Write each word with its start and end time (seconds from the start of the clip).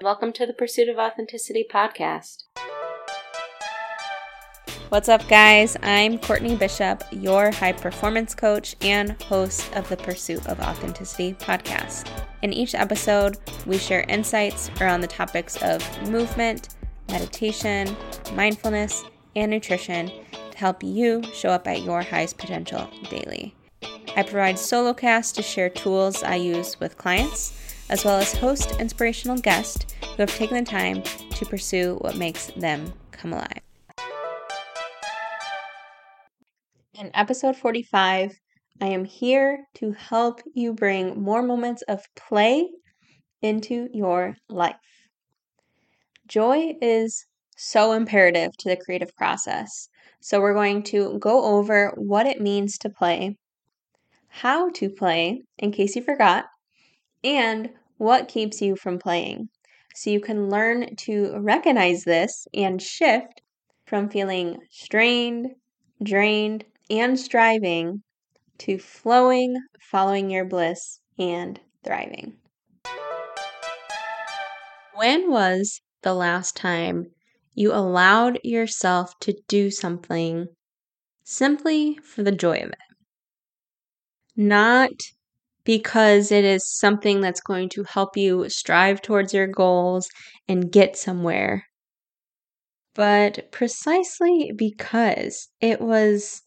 Welcome 0.00 0.32
to 0.34 0.46
the 0.46 0.52
Pursuit 0.52 0.88
of 0.88 0.96
Authenticity 0.96 1.66
podcast. 1.68 2.44
What's 4.90 5.08
up, 5.08 5.26
guys? 5.26 5.76
I'm 5.82 6.18
Courtney 6.18 6.54
Bishop, 6.54 7.02
your 7.10 7.50
high 7.50 7.72
performance 7.72 8.32
coach 8.32 8.76
and 8.80 9.20
host 9.22 9.74
of 9.74 9.88
the 9.88 9.96
Pursuit 9.96 10.46
of 10.46 10.60
Authenticity 10.60 11.34
podcast. 11.34 12.08
In 12.42 12.52
each 12.52 12.76
episode, 12.76 13.38
we 13.66 13.76
share 13.76 14.04
insights 14.08 14.70
around 14.80 15.00
the 15.00 15.08
topics 15.08 15.60
of 15.62 15.82
movement, 16.08 16.76
meditation, 17.08 17.96
mindfulness, 18.34 19.02
and 19.34 19.50
nutrition 19.50 20.12
to 20.52 20.58
help 20.58 20.84
you 20.84 21.24
show 21.34 21.48
up 21.48 21.66
at 21.66 21.82
your 21.82 22.02
highest 22.02 22.38
potential 22.38 22.88
daily. 23.10 23.52
I 24.16 24.22
provide 24.22 24.60
solo 24.60 24.94
casts 24.94 25.32
to 25.32 25.42
share 25.42 25.68
tools 25.68 26.22
I 26.22 26.36
use 26.36 26.78
with 26.78 26.96
clients 26.98 27.67
as 27.90 28.04
well 28.04 28.18
as 28.18 28.34
host 28.34 28.72
inspirational 28.80 29.38
guests 29.38 29.86
who 30.02 30.22
have 30.22 30.34
taken 30.34 30.56
the 30.56 30.70
time 30.70 31.02
to 31.30 31.46
pursue 31.46 31.96
what 32.00 32.16
makes 32.16 32.46
them 32.56 32.92
come 33.10 33.32
alive. 33.32 33.62
In 36.94 37.10
episode 37.14 37.56
45, 37.56 38.32
I 38.80 38.86
am 38.86 39.04
here 39.04 39.64
to 39.74 39.92
help 39.92 40.40
you 40.54 40.72
bring 40.72 41.20
more 41.20 41.42
moments 41.42 41.82
of 41.82 42.04
play 42.16 42.68
into 43.40 43.88
your 43.92 44.36
life. 44.48 44.76
Joy 46.26 46.74
is 46.82 47.24
so 47.56 47.92
imperative 47.92 48.56
to 48.58 48.68
the 48.68 48.76
creative 48.76 49.14
process. 49.16 49.88
So, 50.20 50.40
we're 50.40 50.54
going 50.54 50.82
to 50.84 51.18
go 51.20 51.44
over 51.44 51.92
what 51.96 52.26
it 52.26 52.40
means 52.40 52.78
to 52.78 52.90
play, 52.90 53.36
how 54.28 54.70
to 54.70 54.90
play, 54.90 55.42
in 55.58 55.70
case 55.70 55.94
you 55.94 56.02
forgot, 56.02 56.46
and 57.24 57.70
what 57.96 58.28
keeps 58.28 58.62
you 58.62 58.76
from 58.76 58.98
playing. 58.98 59.48
So 59.94 60.10
you 60.10 60.20
can 60.20 60.48
learn 60.48 60.94
to 60.96 61.38
recognize 61.38 62.04
this 62.04 62.46
and 62.54 62.80
shift 62.80 63.42
from 63.86 64.08
feeling 64.08 64.58
strained, 64.70 65.48
drained, 66.02 66.64
and 66.90 67.18
striving 67.18 68.02
to 68.58 68.78
flowing, 68.78 69.56
following 69.80 70.30
your 70.30 70.44
bliss, 70.44 71.00
and 71.18 71.60
thriving. 71.84 72.36
When 74.94 75.30
was 75.30 75.80
the 76.02 76.14
last 76.14 76.56
time 76.56 77.06
you 77.54 77.72
allowed 77.72 78.38
yourself 78.44 79.18
to 79.20 79.34
do 79.48 79.70
something 79.70 80.46
simply 81.24 81.98
for 82.02 82.22
the 82.22 82.32
joy 82.32 82.58
of 82.58 82.70
it? 82.70 82.78
Not 84.36 84.90
because 85.68 86.32
it 86.32 86.46
is 86.46 86.66
something 86.66 87.20
that's 87.20 87.42
going 87.42 87.68
to 87.68 87.84
help 87.84 88.16
you 88.16 88.48
strive 88.48 89.02
towards 89.02 89.34
your 89.34 89.46
goals 89.46 90.08
and 90.48 90.72
get 90.72 90.96
somewhere. 90.96 91.66
But 92.94 93.50
precisely 93.50 94.52
because 94.54 95.48
it 95.58 95.80
was 95.80 96.42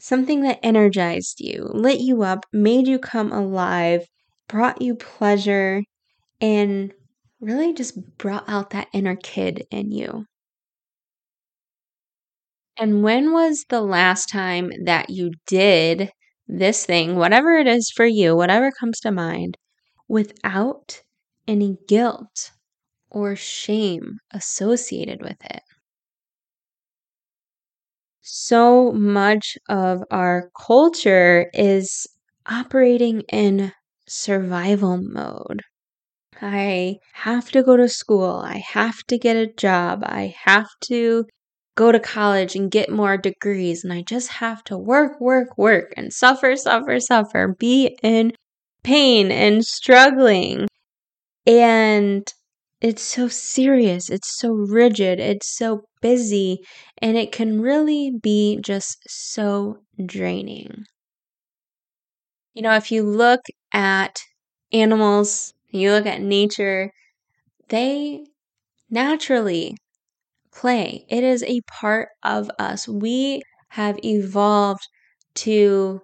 something 0.00 0.40
that 0.42 0.58
energized 0.62 1.38
you, 1.40 1.62
lit 1.72 2.00
you 2.00 2.22
up, 2.22 2.46
made 2.52 2.88
you 2.88 2.98
come 2.98 3.30
alive, 3.32 4.06
brought 4.48 4.82
you 4.82 4.94
pleasure, 4.96 5.82
and 6.40 6.92
really 7.40 7.74
just 7.74 8.18
brought 8.18 8.48
out 8.48 8.70
that 8.70 8.88
inner 8.94 9.16
kid 9.16 9.66
in 9.70 9.92
you. 9.92 10.26
And 12.78 13.02
when 13.02 13.32
was 13.32 13.66
the 13.68 13.82
last 13.82 14.30
time 14.30 14.72
that 14.84 15.10
you 15.10 15.32
did 15.46 16.10
this 16.48 16.86
thing, 16.86 17.16
whatever 17.16 17.52
it 17.58 17.66
is 17.68 17.90
for 17.90 18.06
you, 18.06 18.34
whatever 18.36 18.72
comes 18.72 19.00
to 19.00 19.12
mind, 19.12 19.56
without 20.08 21.02
any 21.46 21.78
guilt 21.88 22.52
or 23.10 23.36
shame 23.36 24.18
associated 24.32 25.22
with 25.22 25.44
it. 25.44 25.62
So 28.22 28.92
much 28.92 29.58
of 29.68 30.04
our 30.12 30.50
culture 30.66 31.50
is 31.52 32.06
operating 32.46 33.22
in 33.22 33.72
survival 34.06 34.98
mode. 35.02 35.62
I 36.40 36.98
have 37.14 37.50
to 37.52 37.62
go 37.62 37.76
to 37.76 37.88
school. 37.88 38.42
I 38.44 38.58
have 38.58 38.98
to 39.08 39.18
get 39.18 39.36
a 39.36 39.52
job. 39.52 40.04
I 40.04 40.34
have 40.44 40.68
to 40.84 41.26
go 41.78 41.92
to 41.92 42.00
college 42.00 42.56
and 42.56 42.72
get 42.72 42.90
more 42.90 43.16
degrees. 43.16 43.84
And 43.84 43.92
I 43.92 44.02
just 44.02 44.28
have 44.28 44.64
to 44.64 44.76
work, 44.76 45.20
work, 45.20 45.56
work 45.56 45.94
and 45.96 46.12
suffer, 46.12 46.56
suffer, 46.56 46.98
suffer, 46.98 47.54
be 47.56 47.96
in 48.02 48.32
pain 48.82 49.30
and 49.30 49.64
struggling. 49.64 50.66
And 51.46 52.26
it's 52.80 53.02
so 53.02 53.28
serious, 53.28 54.10
it's 54.10 54.36
so 54.40 54.50
rigid, 54.50 55.20
it's 55.20 55.56
so 55.56 55.82
busy, 56.02 56.58
and 57.00 57.16
it 57.16 57.30
can 57.30 57.60
really 57.60 58.10
be 58.10 58.58
just 58.60 58.98
so 59.06 59.78
draining. 60.04 60.84
You 62.54 62.62
know, 62.62 62.74
if 62.74 62.90
you 62.90 63.04
look 63.04 63.40
at 63.72 64.18
animals, 64.72 65.54
you 65.70 65.92
look 65.92 66.06
at 66.06 66.22
nature, 66.22 66.90
they 67.68 68.24
naturally 68.90 69.76
play. 70.58 71.04
It 71.08 71.24
is 71.24 71.42
a 71.44 71.60
part 71.62 72.08
of 72.22 72.50
us. 72.58 72.88
We 72.88 73.42
have 73.70 73.98
evolved 74.04 74.86
to 75.36 76.00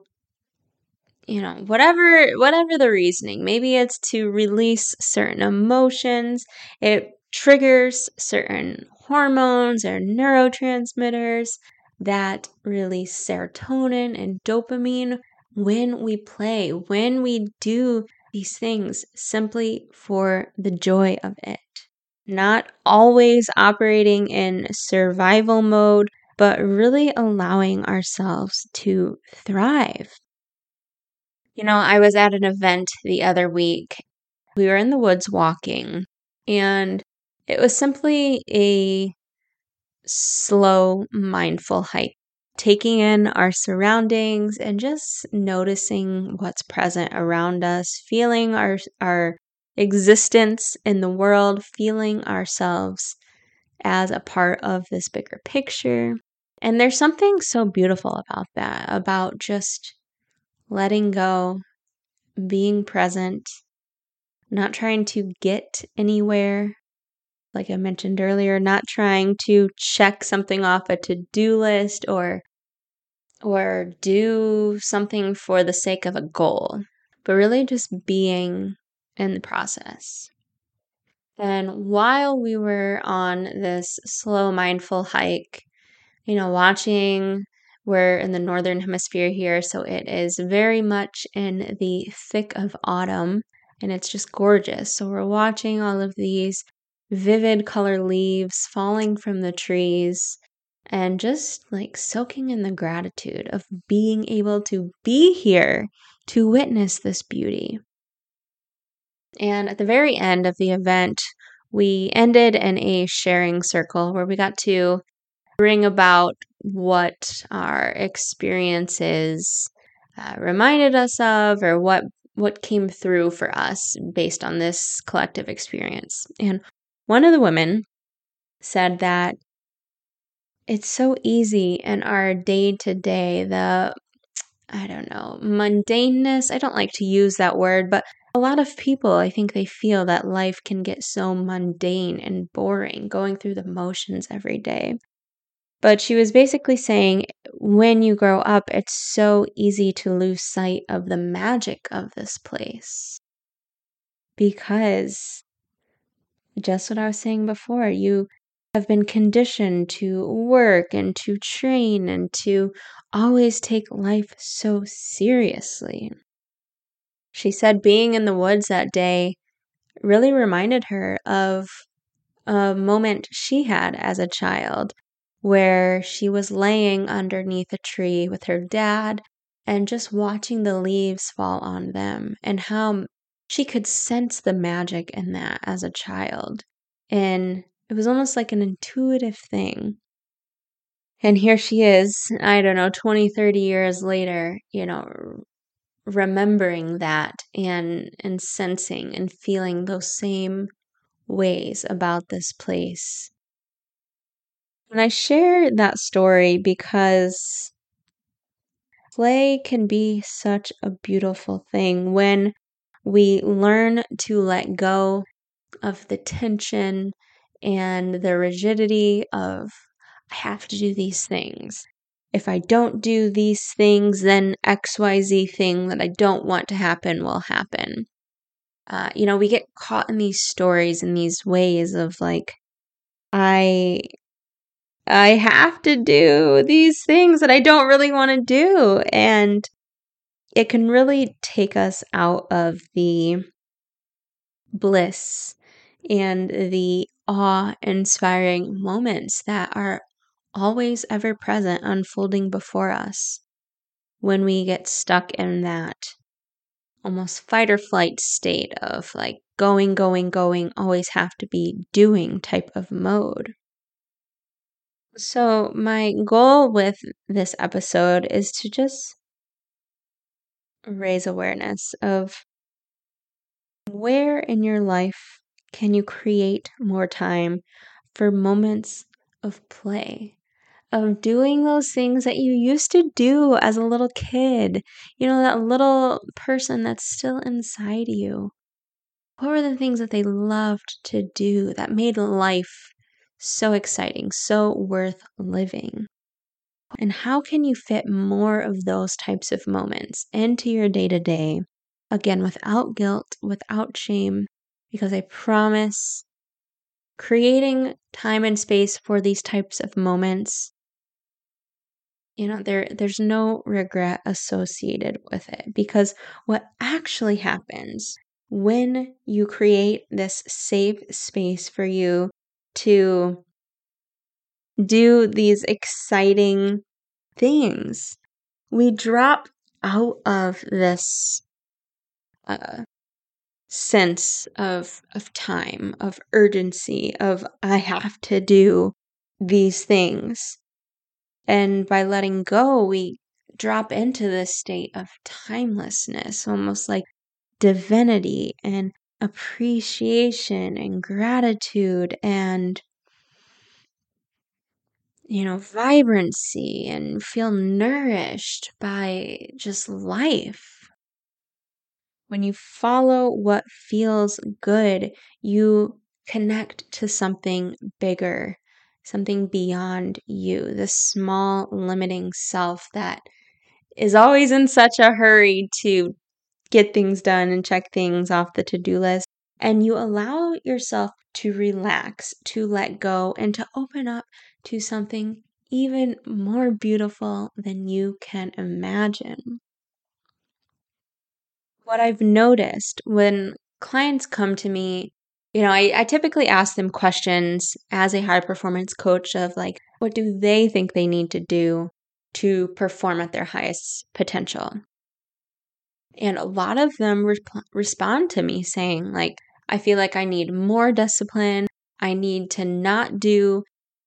you 1.26 1.40
know 1.40 1.54
whatever 1.66 2.28
whatever 2.36 2.76
the 2.76 2.90
reasoning 2.90 3.42
maybe 3.42 3.76
it's 3.76 3.98
to 3.98 4.30
release 4.30 4.94
certain 5.00 5.40
emotions 5.40 6.44
it 6.82 7.12
triggers 7.32 8.10
certain 8.18 8.86
hormones 9.06 9.86
or 9.86 9.98
neurotransmitters 10.00 11.48
that 11.98 12.48
release 12.62 13.14
serotonin 13.26 14.20
and 14.22 14.38
dopamine 14.44 15.18
when 15.54 16.02
we 16.02 16.16
play 16.18 16.70
when 16.70 17.22
we 17.22 17.46
do 17.60 18.04
these 18.34 18.58
things 18.58 19.04
simply 19.16 19.88
for 19.94 20.52
the 20.58 20.70
joy 20.70 21.16
of 21.22 21.32
it 21.42 21.58
not 22.26 22.70
always 22.86 23.48
operating 23.56 24.28
in 24.28 24.66
survival 24.72 25.62
mode, 25.62 26.08
but 26.36 26.58
really 26.60 27.12
allowing 27.16 27.84
ourselves 27.86 28.68
to 28.74 29.18
thrive. 29.34 30.12
You 31.54 31.64
know, 31.64 31.76
I 31.76 31.98
was 32.00 32.14
at 32.14 32.34
an 32.34 32.44
event 32.44 32.88
the 33.02 33.22
other 33.24 33.48
week. 33.48 33.96
We 34.56 34.66
were 34.66 34.76
in 34.76 34.90
the 34.90 34.98
woods 34.98 35.30
walking, 35.30 36.06
and 36.48 37.02
it 37.46 37.60
was 37.60 37.76
simply 37.76 38.42
a 38.50 39.14
slow, 40.06 41.06
mindful 41.12 41.82
hike, 41.82 42.16
taking 42.58 43.00
in 43.00 43.28
our 43.28 43.52
surroundings 43.52 44.58
and 44.58 44.80
just 44.80 45.26
noticing 45.32 46.36
what's 46.38 46.62
present 46.62 47.12
around 47.14 47.64
us, 47.64 48.02
feeling 48.08 48.54
our, 48.54 48.78
our 49.00 49.36
existence 49.76 50.76
in 50.84 51.00
the 51.00 51.10
world, 51.10 51.64
feeling 51.64 52.24
ourselves 52.24 53.16
as 53.82 54.10
a 54.10 54.20
part 54.20 54.60
of 54.62 54.84
this 54.90 55.08
bigger 55.08 55.40
picture. 55.44 56.14
And 56.62 56.80
there's 56.80 56.98
something 56.98 57.40
so 57.40 57.64
beautiful 57.66 58.22
about 58.28 58.46
that, 58.54 58.86
about 58.88 59.38
just 59.38 59.94
letting 60.70 61.10
go, 61.10 61.60
being 62.46 62.84
present, 62.84 63.48
not 64.50 64.72
trying 64.72 65.04
to 65.06 65.32
get 65.40 65.84
anywhere. 65.96 66.74
Like 67.52 67.70
I 67.70 67.76
mentioned 67.76 68.20
earlier, 68.20 68.58
not 68.58 68.84
trying 68.88 69.36
to 69.46 69.68
check 69.76 70.24
something 70.24 70.64
off 70.64 70.90
a 70.90 70.96
to-do 70.96 71.58
list 71.58 72.04
or 72.08 72.42
or 73.42 73.92
do 74.00 74.78
something 74.80 75.34
for 75.34 75.62
the 75.62 75.72
sake 75.72 76.06
of 76.06 76.16
a 76.16 76.22
goal, 76.22 76.80
but 77.24 77.34
really 77.34 77.64
just 77.64 77.92
being 78.06 78.74
in 79.16 79.34
the 79.34 79.40
process. 79.40 80.30
Then, 81.36 81.86
while 81.86 82.40
we 82.40 82.56
were 82.56 83.00
on 83.04 83.44
this 83.44 83.98
slow, 84.04 84.52
mindful 84.52 85.04
hike, 85.04 85.62
you 86.24 86.36
know, 86.36 86.48
watching, 86.48 87.44
we're 87.84 88.18
in 88.18 88.32
the 88.32 88.38
northern 88.38 88.80
hemisphere 88.80 89.30
here, 89.30 89.60
so 89.60 89.82
it 89.82 90.08
is 90.08 90.38
very 90.38 90.80
much 90.80 91.26
in 91.34 91.76
the 91.80 92.08
thick 92.12 92.52
of 92.56 92.76
autumn 92.84 93.42
and 93.82 93.92
it's 93.92 94.08
just 94.08 94.32
gorgeous. 94.32 94.96
So, 94.96 95.08
we're 95.08 95.26
watching 95.26 95.80
all 95.80 96.00
of 96.00 96.14
these 96.16 96.64
vivid 97.10 97.66
color 97.66 98.02
leaves 98.02 98.66
falling 98.72 99.16
from 99.16 99.40
the 99.40 99.52
trees 99.52 100.38
and 100.86 101.18
just 101.18 101.64
like 101.72 101.96
soaking 101.96 102.50
in 102.50 102.62
the 102.62 102.70
gratitude 102.70 103.48
of 103.52 103.64
being 103.88 104.28
able 104.28 104.60
to 104.62 104.90
be 105.02 105.32
here 105.34 105.88
to 106.26 106.48
witness 106.48 106.98
this 106.98 107.22
beauty. 107.22 107.78
And 109.40 109.68
at 109.68 109.78
the 109.78 109.84
very 109.84 110.16
end 110.16 110.46
of 110.46 110.56
the 110.58 110.70
event, 110.70 111.22
we 111.70 112.10
ended 112.14 112.54
in 112.54 112.78
a 112.78 113.06
sharing 113.06 113.62
circle 113.62 114.12
where 114.12 114.26
we 114.26 114.36
got 114.36 114.56
to 114.58 115.00
bring 115.56 115.84
about 115.84 116.34
what 116.60 117.44
our 117.50 117.90
experiences 117.96 119.68
uh, 120.16 120.34
reminded 120.38 120.94
us 120.94 121.18
of 121.20 121.62
or 121.62 121.80
what 121.80 122.04
what 122.34 122.62
came 122.62 122.88
through 122.88 123.30
for 123.30 123.56
us 123.56 123.96
based 124.12 124.42
on 124.42 124.58
this 124.58 125.00
collective 125.02 125.48
experience. 125.48 126.26
And 126.40 126.60
one 127.06 127.24
of 127.24 127.32
the 127.32 127.40
women 127.40 127.84
said 128.60 128.98
that 129.00 129.36
it's 130.66 130.88
so 130.88 131.14
easy 131.22 131.74
in 131.74 132.02
our 132.02 132.34
day 132.34 132.76
to 132.80 132.94
day, 132.94 133.44
the 133.44 133.94
I 134.70 134.86
don't 134.86 135.10
know, 135.10 135.38
mundaneness. 135.42 136.50
I 136.50 136.58
don't 136.58 136.74
like 136.74 136.90
to 136.94 137.04
use 137.04 137.36
that 137.36 137.58
word, 137.58 137.90
but 137.90 138.04
a 138.34 138.40
lot 138.40 138.58
of 138.58 138.76
people, 138.76 139.12
I 139.12 139.30
think 139.30 139.52
they 139.52 139.64
feel 139.64 140.04
that 140.06 140.26
life 140.26 140.60
can 140.64 140.82
get 140.82 141.04
so 141.04 141.34
mundane 141.34 142.18
and 142.18 142.52
boring, 142.52 143.08
going 143.08 143.36
through 143.36 143.54
the 143.54 143.64
motions 143.64 144.26
every 144.30 144.58
day. 144.58 144.98
But 145.80 146.00
she 146.00 146.14
was 146.16 146.32
basically 146.32 146.76
saying 146.76 147.26
when 147.54 148.02
you 148.02 148.16
grow 148.16 148.40
up, 148.40 148.70
it's 148.72 148.94
so 148.94 149.46
easy 149.56 149.92
to 149.94 150.14
lose 150.14 150.42
sight 150.42 150.82
of 150.88 151.06
the 151.06 151.16
magic 151.16 151.86
of 151.90 152.12
this 152.16 152.38
place. 152.38 153.20
Because 154.36 155.44
just 156.60 156.90
what 156.90 156.98
I 156.98 157.06
was 157.06 157.18
saying 157.18 157.46
before, 157.46 157.88
you 157.88 158.26
have 158.74 158.88
been 158.88 159.04
conditioned 159.04 159.88
to 159.88 160.26
work 160.26 160.92
and 160.92 161.14
to 161.16 161.36
train 161.36 162.08
and 162.08 162.32
to 162.32 162.72
always 163.12 163.60
take 163.60 163.84
life 163.90 164.34
so 164.38 164.82
seriously. 164.84 166.10
She 167.34 167.52
said 167.52 167.82
being 167.82 168.14
in 168.14 168.24
the 168.24 168.32
woods 168.34 168.68
that 168.68 168.90
day 168.90 169.34
really 170.02 170.32
reminded 170.32 170.84
her 170.90 171.18
of 171.26 171.68
a 172.46 172.74
moment 172.74 173.28
she 173.30 173.64
had 173.64 173.94
as 173.96 174.18
a 174.18 174.26
child 174.26 174.94
where 175.42 176.02
she 176.02 176.30
was 176.30 176.50
laying 176.50 177.08
underneath 177.10 177.72
a 177.72 177.78
tree 177.78 178.28
with 178.28 178.44
her 178.44 178.60
dad 178.60 179.20
and 179.66 179.86
just 179.86 180.12
watching 180.12 180.62
the 180.62 180.80
leaves 180.80 181.30
fall 181.32 181.60
on 181.60 181.92
them 181.92 182.36
and 182.42 182.60
how 182.60 183.04
she 183.48 183.66
could 183.66 183.86
sense 183.86 184.40
the 184.40 184.54
magic 184.54 185.10
in 185.10 185.32
that 185.32 185.60
as 185.64 185.82
a 185.82 185.90
child. 185.90 186.62
And 187.10 187.64
it 187.90 187.94
was 187.94 188.06
almost 188.06 188.36
like 188.36 188.52
an 188.52 188.62
intuitive 188.62 189.36
thing. 189.50 189.98
And 191.24 191.38
here 191.38 191.58
she 191.58 191.82
is, 191.82 192.16
I 192.40 192.62
don't 192.62 192.76
know, 192.76 192.88
20, 192.90 193.28
30 193.28 193.58
years 193.60 194.02
later, 194.04 194.60
you 194.70 194.86
know, 194.86 195.42
remembering 196.06 196.98
that 196.98 197.34
and 197.54 198.10
and 198.20 198.40
sensing 198.42 199.14
and 199.14 199.32
feeling 199.32 199.84
those 199.86 200.16
same 200.16 200.68
ways 201.28 201.86
about 201.90 202.28
this 202.30 202.52
place. 202.52 203.32
And 204.90 204.98
I 204.98 205.08
share 205.08 205.70
that 205.72 205.98
story 205.98 206.56
because 206.56 207.74
play 209.14 209.58
can 209.64 209.86
be 209.86 210.20
such 210.20 210.72
a 210.82 210.90
beautiful 210.90 211.64
thing 211.72 212.12
when 212.12 212.52
we 213.04 213.40
learn 213.42 214.02
to 214.18 214.40
let 214.40 214.76
go 214.76 215.24
of 215.82 216.08
the 216.08 216.18
tension 216.18 217.12
and 217.62 218.16
the 218.16 218.38
rigidity 218.38 219.24
of 219.32 219.70
I 220.32 220.36
have 220.36 220.68
to 220.68 220.78
do 220.78 220.94
these 220.94 221.26
things. 221.26 221.84
If 222.34 222.48
I 222.48 222.58
don't 222.58 223.00
do 223.00 223.30
these 223.30 223.72
things, 223.76 224.22
then 224.22 224.56
XYZ 224.66 225.46
thing 225.46 225.88
that 225.88 226.02
I 226.02 226.08
don't 226.08 226.44
want 226.44 226.68
to 226.68 226.74
happen 226.74 227.24
will 227.24 227.40
happen. 227.40 228.06
Uh, 228.88 229.10
you 229.14 229.26
know, 229.26 229.36
we 229.38 229.48
get 229.48 229.64
caught 229.76 230.10
in 230.10 230.18
these 230.18 230.42
stories 230.42 231.02
and 231.02 231.16
these 231.16 231.46
ways 231.46 231.94
of 231.94 232.16
like, 232.20 232.54
I 233.32 234.00
I 235.06 235.28
have 235.30 235.80
to 235.82 235.96
do 235.96 236.62
these 236.62 237.04
things 237.04 237.40
that 237.40 237.50
I 237.50 237.60
don't 237.60 237.88
really 237.88 238.12
want 238.12 238.30
to 238.32 238.40
do. 238.40 238.98
And 239.12 239.68
it 240.56 240.68
can 240.68 240.88
really 240.88 241.36
take 241.42 241.76
us 241.76 242.04
out 242.14 242.46
of 242.50 242.80
the 242.94 243.44
bliss 244.72 245.54
and 246.10 246.50
the 246.50 247.08
awe 247.26 247.74
inspiring 247.82 248.80
moments 248.80 249.42
that 249.44 249.74
are 249.76 250.02
always 250.54 251.04
ever 251.10 251.34
present 251.34 251.82
unfolding 251.84 252.50
before 252.50 252.90
us 252.90 253.40
when 254.20 254.44
we 254.44 254.64
get 254.64 254.88
stuck 254.88 255.32
in 255.32 255.62
that 255.62 255.96
almost 257.04 257.42
fight 257.48 257.70
or 257.70 257.78
flight 257.78 258.18
state 258.18 258.72
of 258.80 259.14
like 259.14 259.36
going, 259.56 259.94
going, 259.94 260.30
going, 260.30 260.72
always 260.76 261.10
have 261.10 261.34
to 261.38 261.46
be 261.46 261.86
doing 261.92 262.40
type 262.40 262.70
of 262.74 262.90
mode. 262.90 263.52
So, 265.16 265.70
my 265.74 266.12
goal 266.24 266.72
with 266.72 266.96
this 267.28 267.54
episode 267.58 268.26
is 268.30 268.50
to 268.52 268.68
just 268.68 269.16
raise 270.86 271.26
awareness 271.26 271.94
of 272.02 272.44
where 273.90 274.40
in 274.40 274.62
your 274.62 274.80
life 274.80 275.40
can 275.72 275.94
you 275.94 276.02
create 276.02 276.70
more 276.80 277.06
time 277.06 277.60
for 278.14 278.30
moments 278.30 279.04
of 279.42 279.66
play, 279.68 280.36
of 280.94 281.20
doing 281.20 281.64
those 281.64 281.92
things 281.92 282.24
that 282.24 282.38
you 282.38 282.52
used 282.52 282.92
to 282.92 283.10
do 283.16 283.56
as 283.58 283.76
a 283.76 283.84
little 283.84 284.10
kid? 284.14 284.82
You 285.18 285.26
know, 285.28 285.42
that 285.42 285.60
little 285.62 286.22
person 286.36 286.84
that's 286.84 287.04
still 287.04 287.40
inside 287.40 288.08
you. 288.08 288.52
What 289.38 289.50
were 289.50 289.62
the 289.62 289.76
things 289.76 290.00
that 290.00 290.10
they 290.10 290.24
loved 290.24 290.98
to 291.04 291.22
do 291.36 291.72
that 291.74 291.92
made 291.92 292.16
life 292.16 292.92
so 293.38 293.72
exciting, 293.72 294.32
so 294.32 294.76
worth 294.76 295.22
living? 295.38 296.08
And 296.98 297.12
how 297.12 297.40
can 297.40 297.62
you 297.64 297.76
fit 297.76 298.08
more 298.08 298.60
of 298.60 298.84
those 298.84 299.14
types 299.16 299.52
of 299.52 299.66
moments 299.68 300.26
into 300.32 300.70
your 300.70 300.88
day 300.88 301.06
to 301.08 301.20
day? 301.20 301.60
Again, 302.10 302.42
without 302.42 302.96
guilt, 302.96 303.36
without 303.42 303.96
shame, 303.96 304.48
because 304.90 305.12
I 305.12 305.20
promise 305.22 306.24
creating 307.18 307.96
time 308.12 308.44
and 308.44 308.58
space 308.60 308.98
for 308.98 309.20
these 309.20 309.42
types 309.42 309.80
of 309.80 309.96
moments 309.96 310.73
you 312.36 312.48
know 312.48 312.62
there 312.62 312.86
there's 312.90 313.20
no 313.20 313.62
regret 313.66 314.20
associated 314.26 315.18
with 315.30 315.48
it 315.48 315.72
because 315.74 316.14
what 316.46 316.64
actually 316.80 317.36
happens 317.36 318.16
when 318.50 319.14
you 319.26 319.46
create 319.46 320.02
this 320.10 320.42
safe 320.46 320.98
space 321.10 321.68
for 321.68 321.84
you 321.84 322.30
to 322.74 323.44
do 324.84 325.26
these 325.26 325.62
exciting 325.64 326.82
things 327.36 328.16
we 328.70 328.90
drop 328.92 329.48
out 329.82 330.18
of 330.26 330.64
this 330.70 331.42
uh, 332.46 332.84
sense 333.68 334.46
of 334.56 335.02
of 335.14 335.32
time, 335.34 335.94
of 336.00 336.20
urgency, 336.32 337.14
of 337.20 337.46
I 337.62 337.78
have 337.78 338.20
to 338.22 338.40
do 338.40 338.92
these 339.40 339.84
things. 339.84 340.58
And 341.46 341.86
by 341.86 342.02
letting 342.02 342.42
go, 342.42 342.84
we 342.84 343.18
drop 343.56 343.92
into 343.92 344.28
this 344.28 344.54
state 344.56 344.90
of 344.94 345.08
timelessness, 345.24 346.46
almost 346.46 346.88
like 346.88 347.04
divinity 347.60 348.54
and 348.64 348.92
appreciation 349.20 350.78
and 350.78 351.02
gratitude 351.02 352.18
and 352.22 352.82
you 355.24 355.44
know 355.44 355.58
vibrancy 355.58 356.86
and 356.88 357.22
feel 357.22 357.50
nourished 357.50 358.72
by 358.80 359.38
just 359.56 359.88
life. 359.88 360.88
When 362.28 362.42
you 362.42 362.52
follow 362.52 363.30
what 363.30 363.64
feels 363.70 364.38
good, 364.60 365.12
you 365.40 366.00
connect 366.26 366.90
to 366.92 367.08
something 367.08 367.76
bigger, 367.98 368.58
something 369.04 369.46
beyond 369.46 370.18
you, 370.26 370.74
the 370.74 370.88
small 370.88 371.68
limiting 371.70 372.32
self 372.32 372.88
that 372.94 373.20
is 373.96 374.14
always 374.14 374.52
in 374.52 374.68
such 374.68 374.98
a 374.98 375.12
hurry 375.14 375.68
to 375.82 376.14
get 376.70 376.94
things 376.94 377.22
done 377.22 377.50
and 377.50 377.64
check 377.64 377.92
things 377.92 378.30
off 378.30 378.54
the 378.54 378.64
to 378.64 378.78
do 378.78 378.98
list. 379.00 379.28
And 379.60 379.84
you 379.84 379.96
allow 379.96 380.54
yourself 380.64 381.12
to 381.34 381.52
relax, 381.52 382.34
to 382.46 382.66
let 382.66 383.00
go, 383.00 383.34
and 383.38 383.54
to 383.54 383.66
open 383.76 384.08
up 384.08 384.24
to 384.64 384.80
something 384.80 385.42
even 385.70 386.16
more 386.26 386.70
beautiful 386.72 387.50
than 387.56 387.88
you 387.88 388.18
can 388.20 388.52
imagine 388.58 389.60
what 391.84 392.00
I've 392.00 392.20
noticed 392.20 393.00
when 393.04 393.54
clients 393.80 394.26
come 394.26 394.56
to 394.56 394.68
me, 394.68 395.12
you 395.54 395.62
know, 395.62 395.70
I, 395.70 395.92
I 395.94 396.04
typically 396.04 396.48
ask 396.48 396.74
them 396.74 396.90
questions 396.90 397.76
as 397.92 398.12
a 398.12 398.20
high 398.20 398.40
performance 398.40 398.92
coach 398.92 399.36
of 399.36 399.56
like, 399.56 399.78
what 400.00 400.14
do 400.14 400.36
they 400.36 400.68
think 400.68 400.92
they 400.92 401.06
need 401.06 401.30
to 401.30 401.40
do 401.40 401.88
to 402.34 402.68
perform 402.76 403.20
at 403.20 403.32
their 403.32 403.44
highest 403.44 404.04
potential? 404.14 404.72
And 406.18 406.38
a 406.38 406.44
lot 406.44 406.76
of 406.76 406.92
them 406.98 407.24
re- 407.24 407.36
respond 407.72 408.30
to 408.30 408.42
me 408.42 408.64
saying, 408.64 409.12
like, 409.12 409.36
I 409.68 409.78
feel 409.78 409.96
like 409.96 410.16
I 410.16 410.24
need 410.24 410.52
more 410.52 410.90
discipline. 410.90 411.68
I 412.00 412.14
need 412.14 412.50
to 412.52 412.64
not 412.64 413.20
do 413.20 413.62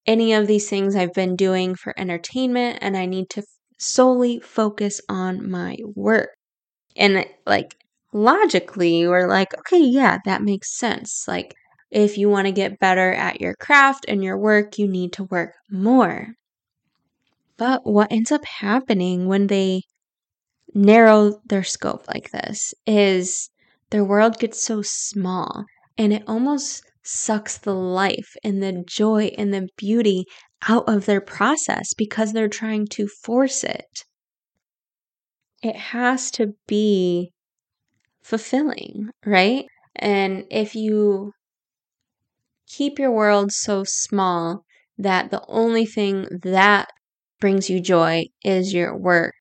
any 0.05 0.33
of 0.33 0.47
these 0.47 0.69
things 0.69 0.95
I've 0.95 1.13
been 1.13 1.35
doing 1.35 1.75
for 1.75 1.93
entertainment, 1.97 2.79
and 2.81 2.95
I 2.95 3.05
need 3.05 3.29
to 3.31 3.43
solely 3.79 4.39
focus 4.39 5.01
on 5.09 5.49
my 5.49 5.77
work. 5.95 6.29
And 6.95 7.25
like 7.45 7.75
logically 8.13 9.07
we're 9.07 9.27
like, 9.27 9.53
okay, 9.59 9.79
yeah, 9.79 10.19
that 10.25 10.41
makes 10.41 10.77
sense. 10.77 11.25
Like, 11.27 11.53
if 11.91 12.17
you 12.17 12.29
want 12.29 12.47
to 12.47 12.51
get 12.51 12.79
better 12.79 13.13
at 13.13 13.41
your 13.41 13.55
craft 13.55 14.05
and 14.07 14.23
your 14.23 14.37
work, 14.37 14.77
you 14.77 14.87
need 14.87 15.13
to 15.13 15.23
work 15.25 15.53
more. 15.69 16.33
But 17.57 17.85
what 17.85 18.11
ends 18.11 18.31
up 18.31 18.45
happening 18.45 19.27
when 19.27 19.47
they 19.47 19.83
narrow 20.73 21.41
their 21.45 21.63
scope 21.63 22.07
like 22.07 22.31
this 22.31 22.73
is 22.85 23.49
their 23.89 24.03
world 24.03 24.39
gets 24.39 24.61
so 24.61 24.81
small 24.81 25.65
and 25.97 26.13
it 26.13 26.23
almost 26.27 26.83
sucks 27.03 27.57
the 27.57 27.73
life 27.73 28.35
and 28.43 28.61
the 28.61 28.83
joy 28.85 29.31
and 29.37 29.53
the 29.53 29.67
beauty 29.77 30.25
out 30.67 30.87
of 30.87 31.05
their 31.05 31.21
process 31.21 31.93
because 31.93 32.33
they're 32.33 32.49
trying 32.49 32.85
to 32.87 33.07
force 33.07 33.63
it. 33.63 34.03
It 35.63 35.75
has 35.75 36.31
to 36.31 36.55
be 36.67 37.31
fulfilling, 38.27 39.09
right? 39.25 39.65
And 39.95 40.45
if 40.51 40.75
you 40.75 41.31
keep 42.67 42.99
your 42.99 43.11
world 43.11 43.51
so 43.51 43.83
small 43.85 44.63
that 44.97 45.31
the 45.31 45.43
only 45.47 45.85
thing 45.85 46.27
that 46.43 46.89
brings 47.39 47.69
you 47.69 47.79
joy 47.79 48.25
is 48.43 48.73
your 48.73 48.97
work, 48.97 49.33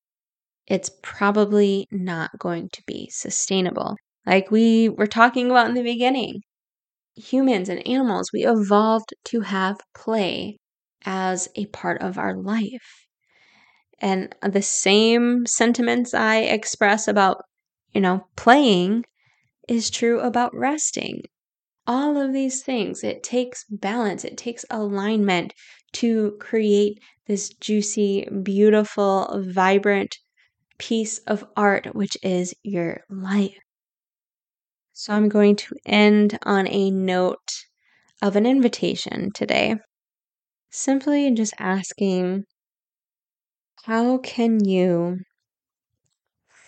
it's 0.66 0.90
probably 1.02 1.86
not 1.90 2.30
going 2.38 2.68
to 2.72 2.82
be 2.86 3.08
sustainable. 3.12 3.96
Like 4.26 4.50
we 4.50 4.88
were 4.88 5.06
talking 5.06 5.50
about 5.50 5.68
in 5.68 5.74
the 5.74 5.82
beginning, 5.82 6.42
humans 7.16 7.68
and 7.68 7.86
animals, 7.86 8.30
we 8.32 8.46
evolved 8.46 9.14
to 9.26 9.40
have 9.40 9.78
play 9.94 10.58
as 11.04 11.48
a 11.56 11.66
part 11.66 12.02
of 12.02 12.18
our 12.18 12.36
life. 12.36 13.06
And 14.00 14.34
the 14.42 14.62
same 14.62 15.46
sentiments 15.46 16.12
I 16.14 16.38
express 16.38 17.08
about, 17.08 17.42
you 17.96 18.02
know, 18.02 18.26
playing 18.36 19.06
is 19.68 19.88
true 19.90 20.20
about 20.20 20.54
resting. 20.54 21.22
All 21.86 22.18
of 22.20 22.34
these 22.34 22.62
things, 22.62 23.02
it 23.02 23.22
takes 23.22 23.64
balance, 23.70 24.22
it 24.22 24.36
takes 24.36 24.66
alignment 24.70 25.54
to 25.94 26.36
create 26.38 27.00
this 27.26 27.48
juicy, 27.48 28.28
beautiful, 28.42 29.42
vibrant 29.46 30.18
piece 30.78 31.20
of 31.20 31.46
art, 31.56 31.94
which 31.94 32.18
is 32.22 32.54
your 32.62 33.00
life. 33.08 33.56
So 34.92 35.14
I'm 35.14 35.30
going 35.30 35.56
to 35.56 35.76
end 35.86 36.38
on 36.42 36.68
a 36.68 36.90
note 36.90 37.64
of 38.20 38.36
an 38.36 38.44
invitation 38.44 39.30
today. 39.32 39.76
Simply 40.70 41.30
just 41.32 41.54
asking, 41.58 42.44
how 43.84 44.18
can 44.18 44.62
you 44.62 45.20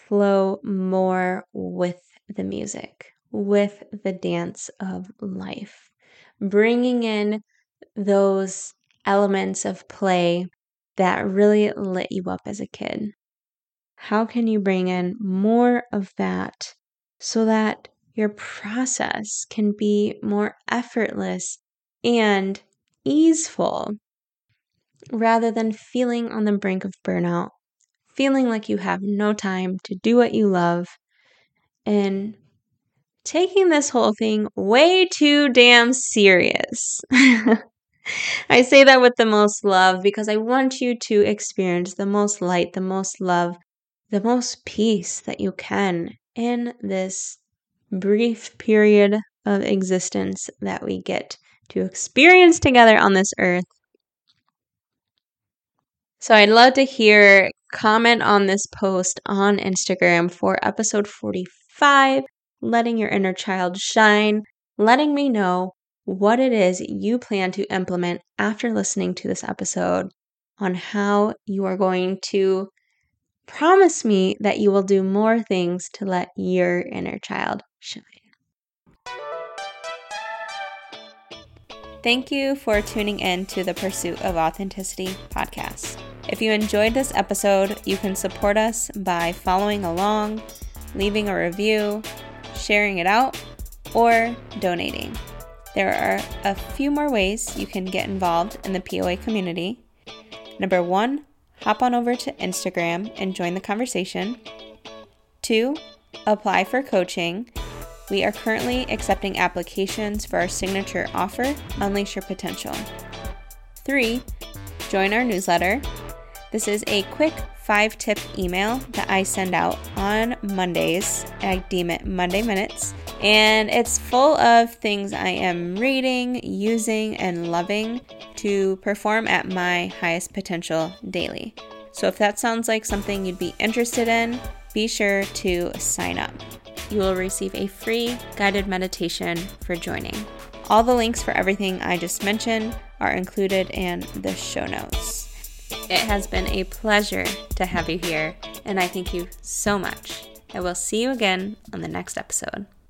flow 0.08 0.58
more 0.64 1.44
with 1.52 2.00
the 2.28 2.44
music, 2.44 3.12
with 3.30 3.82
the 4.04 4.12
dance 4.12 4.70
of 4.80 5.10
life? 5.20 5.90
Bringing 6.40 7.02
in 7.02 7.42
those 7.96 8.74
elements 9.06 9.64
of 9.64 9.86
play 9.88 10.46
that 10.96 11.26
really 11.28 11.72
lit 11.72 12.08
you 12.10 12.24
up 12.26 12.40
as 12.46 12.60
a 12.60 12.66
kid. 12.66 13.10
How 13.96 14.24
can 14.24 14.46
you 14.46 14.60
bring 14.60 14.88
in 14.88 15.16
more 15.20 15.84
of 15.92 16.12
that 16.16 16.74
so 17.20 17.44
that 17.44 17.88
your 18.14 18.28
process 18.30 19.44
can 19.50 19.72
be 19.76 20.18
more 20.22 20.54
effortless 20.70 21.58
and 22.02 22.60
easeful 23.04 23.92
rather 25.12 25.50
than 25.50 25.72
feeling 25.72 26.30
on 26.30 26.44
the 26.44 26.58
brink 26.58 26.84
of 26.84 26.92
burnout, 27.04 27.50
feeling 28.18 28.50
like 28.50 28.68
you 28.68 28.76
have 28.76 29.00
no 29.00 29.32
time 29.32 29.78
to 29.84 29.94
do 30.02 30.16
what 30.16 30.34
you 30.34 30.48
love, 30.48 30.88
and 31.86 32.34
taking 33.24 33.68
this 33.68 33.90
whole 33.90 34.12
thing 34.18 34.48
way 34.56 35.06
too 35.06 35.48
damn 35.50 35.92
serious. 35.92 37.00
I 38.50 38.62
say 38.62 38.84
that 38.84 39.00
with 39.00 39.14
the 39.16 39.26
most 39.26 39.64
love 39.64 40.02
because 40.02 40.28
I 40.28 40.36
want 40.36 40.80
you 40.80 40.98
to 40.98 41.20
experience 41.22 41.94
the 41.94 42.06
most 42.06 42.42
light, 42.42 42.72
the 42.72 42.80
most 42.80 43.20
love, 43.20 43.56
the 44.10 44.20
most 44.20 44.64
peace 44.64 45.20
that 45.20 45.40
you 45.40 45.52
can 45.52 46.10
in 46.34 46.74
this 46.80 47.38
brief 47.92 48.58
period 48.58 49.16
of 49.46 49.62
existence 49.62 50.50
that 50.60 50.82
we 50.82 51.02
get 51.02 51.36
to 51.68 51.82
experience 51.82 52.58
together 52.58 52.98
on 52.98 53.12
this 53.12 53.30
earth. 53.38 53.64
So 56.20 56.34
I'd 56.34 56.48
love 56.48 56.74
to 56.74 56.84
hear 56.84 57.50
comment 57.72 58.22
on 58.22 58.46
this 58.46 58.66
post 58.66 59.20
on 59.26 59.58
Instagram 59.58 60.30
for 60.30 60.58
episode 60.62 61.06
45, 61.06 62.22
letting 62.60 62.98
your 62.98 63.08
inner 63.08 63.32
child 63.32 63.76
shine, 63.76 64.42
letting 64.76 65.14
me 65.14 65.28
know 65.28 65.72
what 66.04 66.40
it 66.40 66.52
is 66.52 66.80
you 66.80 67.18
plan 67.18 67.52
to 67.52 67.70
implement 67.72 68.20
after 68.38 68.72
listening 68.72 69.14
to 69.14 69.28
this 69.28 69.44
episode 69.44 70.06
on 70.58 70.74
how 70.74 71.34
you 71.46 71.64
are 71.64 71.76
going 71.76 72.18
to 72.22 72.68
promise 73.46 74.04
me 74.04 74.36
that 74.40 74.58
you 74.58 74.70
will 74.70 74.82
do 74.82 75.02
more 75.02 75.42
things 75.42 75.88
to 75.94 76.04
let 76.04 76.28
your 76.36 76.80
inner 76.80 77.18
child 77.18 77.62
shine. 77.78 78.02
Thank 82.02 82.30
you 82.30 82.54
for 82.54 82.80
tuning 82.80 83.18
in 83.18 83.44
to 83.46 83.64
the 83.64 83.74
Pursuit 83.74 84.22
of 84.22 84.36
Authenticity 84.36 85.08
podcast. 85.30 86.00
If 86.28 86.42
you 86.42 86.52
enjoyed 86.52 86.92
this 86.92 87.12
episode, 87.14 87.80
you 87.86 87.96
can 87.96 88.14
support 88.14 88.58
us 88.58 88.90
by 88.96 89.32
following 89.32 89.84
along, 89.84 90.42
leaving 90.94 91.28
a 91.28 91.36
review, 91.36 92.02
sharing 92.54 92.98
it 92.98 93.06
out, 93.06 93.42
or 93.94 94.36
donating. 94.60 95.16
There 95.74 95.94
are 95.94 96.20
a 96.44 96.54
few 96.54 96.90
more 96.90 97.10
ways 97.10 97.56
you 97.56 97.66
can 97.66 97.86
get 97.86 98.08
involved 98.08 98.58
in 98.64 98.74
the 98.74 98.80
POA 98.80 99.16
community. 99.16 99.80
Number 100.58 100.82
one, 100.82 101.24
hop 101.62 101.82
on 101.82 101.94
over 101.94 102.14
to 102.14 102.32
Instagram 102.34 103.10
and 103.16 103.34
join 103.34 103.54
the 103.54 103.60
conversation. 103.60 104.36
Two, 105.40 105.76
apply 106.26 106.64
for 106.64 106.82
coaching. 106.82 107.50
We 108.10 108.24
are 108.24 108.32
currently 108.32 108.84
accepting 108.90 109.38
applications 109.38 110.26
for 110.26 110.38
our 110.38 110.48
signature 110.48 111.08
offer, 111.14 111.54
Unleash 111.80 112.16
Your 112.16 112.22
Potential. 112.22 112.74
Three, 113.84 114.22
join 114.90 115.14
our 115.14 115.24
newsletter. 115.24 115.80
This 116.50 116.66
is 116.66 116.82
a 116.86 117.02
quick 117.04 117.34
five 117.62 117.98
tip 117.98 118.18
email 118.38 118.78
that 118.92 119.10
I 119.10 119.22
send 119.22 119.54
out 119.54 119.78
on 119.96 120.34
Mondays. 120.42 121.26
I 121.40 121.56
deem 121.68 121.90
it 121.90 122.06
Monday 122.06 122.40
Minutes. 122.40 122.94
And 123.20 123.68
it's 123.68 123.98
full 123.98 124.36
of 124.38 124.74
things 124.74 125.12
I 125.12 125.28
am 125.28 125.76
reading, 125.76 126.42
using, 126.42 127.16
and 127.16 127.50
loving 127.50 128.00
to 128.36 128.76
perform 128.76 129.28
at 129.28 129.48
my 129.48 129.88
highest 130.00 130.32
potential 130.32 130.92
daily. 131.10 131.54
So 131.92 132.06
if 132.06 132.16
that 132.18 132.38
sounds 132.38 132.68
like 132.68 132.84
something 132.84 133.26
you'd 133.26 133.38
be 133.38 133.54
interested 133.58 134.08
in, 134.08 134.40
be 134.72 134.86
sure 134.86 135.24
to 135.24 135.78
sign 135.78 136.18
up. 136.18 136.32
You 136.90 137.00
will 137.00 137.14
receive 137.14 137.54
a 137.54 137.66
free 137.66 138.16
guided 138.36 138.66
meditation 138.66 139.36
for 139.64 139.76
joining. 139.76 140.14
All 140.70 140.82
the 140.82 140.94
links 140.94 141.22
for 141.22 141.32
everything 141.32 141.82
I 141.82 141.98
just 141.98 142.24
mentioned 142.24 142.74
are 143.00 143.12
included 143.12 143.68
in 143.70 144.06
the 144.14 144.34
show 144.34 144.64
notes. 144.64 145.27
It 145.90 146.00
has 146.00 146.26
been 146.26 146.46
a 146.48 146.64
pleasure 146.64 147.24
to 147.56 147.64
have 147.64 147.88
you 147.88 147.98
here, 147.98 148.36
and 148.66 148.78
I 148.78 148.86
thank 148.86 149.14
you 149.14 149.26
so 149.40 149.78
much. 149.78 150.28
I 150.52 150.60
will 150.60 150.74
see 150.74 151.02
you 151.02 151.10
again 151.10 151.56
on 151.72 151.80
the 151.80 151.88
next 151.88 152.18
episode. 152.18 152.66